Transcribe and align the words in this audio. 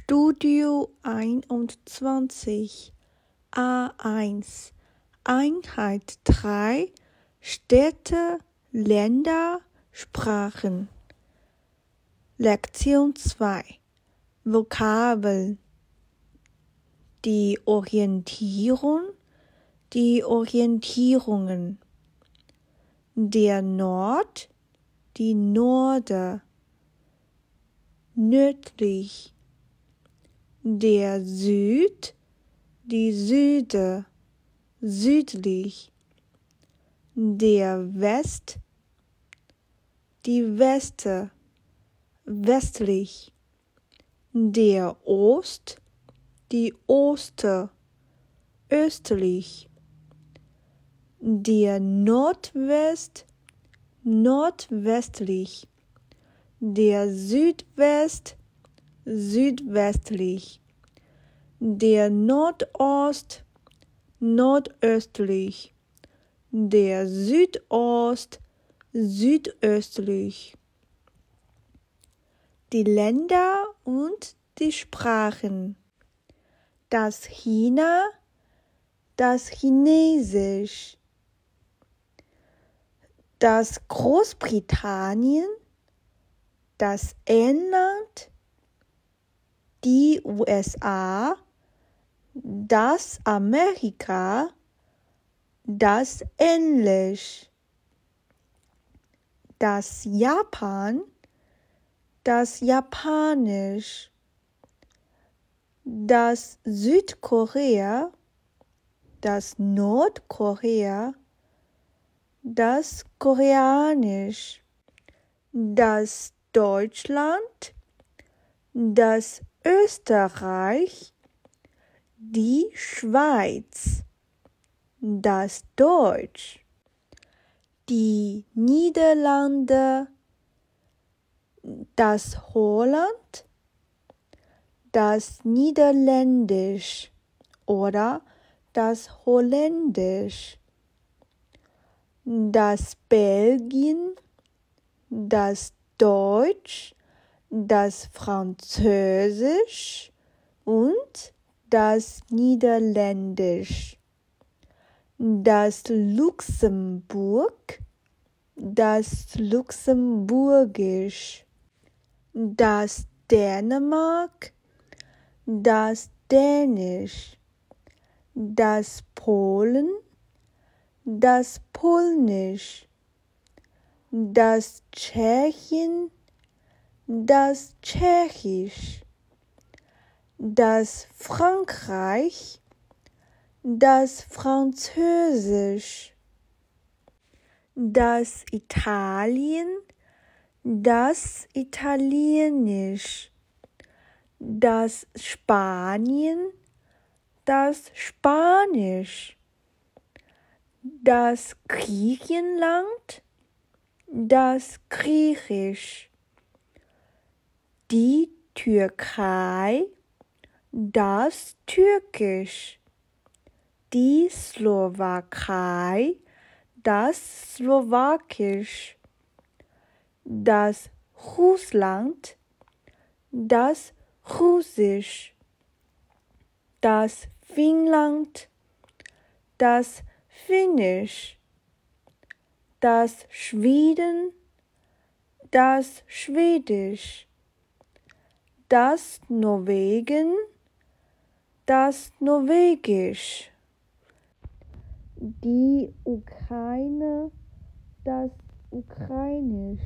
Studio 0.00 0.90
einundzwanzig 1.02 2.92
A1 3.50 4.70
Einheit 5.24 6.20
drei. 6.22 6.92
Städte, 7.40 8.38
Länder, 8.70 9.58
Sprachen. 9.90 10.88
Lektion 12.36 13.16
zwei. 13.16 13.64
Vokabeln. 14.44 15.58
Die 17.24 17.58
Orientierung, 17.64 19.02
die 19.94 20.22
Orientierungen. 20.22 21.80
Der 23.16 23.62
Nord, 23.62 24.48
die 25.16 25.34
Norde. 25.34 26.40
Nördlich 28.14 29.34
der 30.76 31.24
Süd, 31.24 32.14
die 32.84 33.10
Süde, 33.12 34.04
südlich, 34.82 35.90
der 37.14 37.88
West, 37.94 38.58
die 40.26 40.58
Weste, 40.58 41.30
westlich, 42.26 43.32
der 44.34 44.94
Ost, 45.06 45.80
die 46.52 46.74
Oste, 46.86 47.70
östlich, 48.68 49.70
der 51.20 51.80
Nordwest, 51.80 53.24
nordwestlich, 54.02 55.66
der 56.60 57.10
Südwest, 57.14 58.37
südwestlich, 59.10 60.60
der 61.60 62.10
Nordost, 62.10 63.42
nordöstlich, 64.20 65.74
der 66.50 67.08
Südost, 67.08 68.40
südöstlich. 68.92 70.54
Die 72.72 72.82
Länder 72.82 73.68
und 73.84 74.36
die 74.58 74.72
Sprachen. 74.72 75.76
Das 76.90 77.24
China, 77.24 78.04
das 79.16 79.48
Chinesisch, 79.48 80.98
das 83.38 83.80
Großbritannien, 83.88 85.48
das 86.76 87.14
England, 87.24 88.30
die 89.88 90.20
USA, 90.22 91.34
das 92.34 93.20
Amerika, 93.24 94.50
das 95.64 96.22
Englisch, 96.36 97.48
das 99.58 100.04
Japan, 100.04 101.00
das 102.22 102.60
Japanisch, 102.60 104.10
das 105.84 106.58
Südkorea, 106.64 108.12
das 109.22 109.58
Nordkorea, 109.58 111.14
das 112.42 113.06
Koreanisch, 113.18 114.62
das 115.52 116.34
Deutschland, 116.52 117.74
das 118.74 119.40
Österreich, 119.64 121.12
die 122.16 122.70
Schweiz, 122.74 124.04
das 125.00 125.62
Deutsch, 125.76 126.64
die 127.88 128.44
Niederlande, 128.54 130.08
das 131.96 132.54
Holland, 132.54 133.44
das 134.92 135.44
Niederländisch 135.44 137.10
oder 137.66 138.22
das 138.72 139.26
Holländisch, 139.26 140.58
das 142.24 142.96
Belgien, 143.08 144.14
das 145.10 145.72
Deutsch, 145.98 146.94
das 147.50 148.08
Französisch 148.12 150.12
und 150.64 151.34
das 151.70 152.20
Niederländisch, 152.30 153.98
das 155.18 155.84
Luxemburg, 155.88 157.80
das 158.54 159.34
Luxemburgisch, 159.36 161.44
das 162.32 163.06
Dänemark, 163.30 164.52
das 165.46 166.10
Dänisch, 166.30 167.38
das 168.34 169.02
Polen, 169.14 169.88
das 171.04 171.60
Polnisch, 171.72 172.86
das 174.10 174.82
Tschechien, 174.92 176.10
das 177.10 177.74
Tschechisch, 177.80 179.00
das 180.36 181.08
Frankreich, 181.16 182.60
das 183.62 184.20
Französisch, 184.20 186.12
das 187.74 188.44
Italien, 188.52 189.68
das 190.62 191.48
Italienisch, 191.54 193.32
das 194.38 195.06
Spanien, 195.16 196.52
das 197.46 197.90
Spanisch, 197.94 199.38
das 200.82 201.56
Griechenland, 201.68 203.22
das 204.06 204.78
Griechisch, 204.90 206.07
die 207.90 208.30
Türkei, 208.54 209.86
das 210.72 211.56
Türkisch, 211.66 212.78
die 213.94 214.28
Slowakei, 214.28 216.16
das 216.76 217.54
Slowakisch, 217.54 218.98
das 220.24 220.90
Russland, 221.36 222.36
das 223.30 223.94
Russisch, 224.38 225.34
das 226.82 227.28
Finnland, 227.40 228.50
das 229.56 230.02
Finnisch, 230.28 231.38
das 232.80 233.26
Schweden, 233.30 234.32
das 235.50 236.04
Schwedisch, 236.06 237.27
das 238.68 239.20
Norwegen, 239.28 240.34
das 241.64 242.12
Norwegisch, 242.20 243.50
die 245.16 245.92
Ukraine, 246.04 247.30
das 248.04 248.30
Ukrainisch 248.70 249.80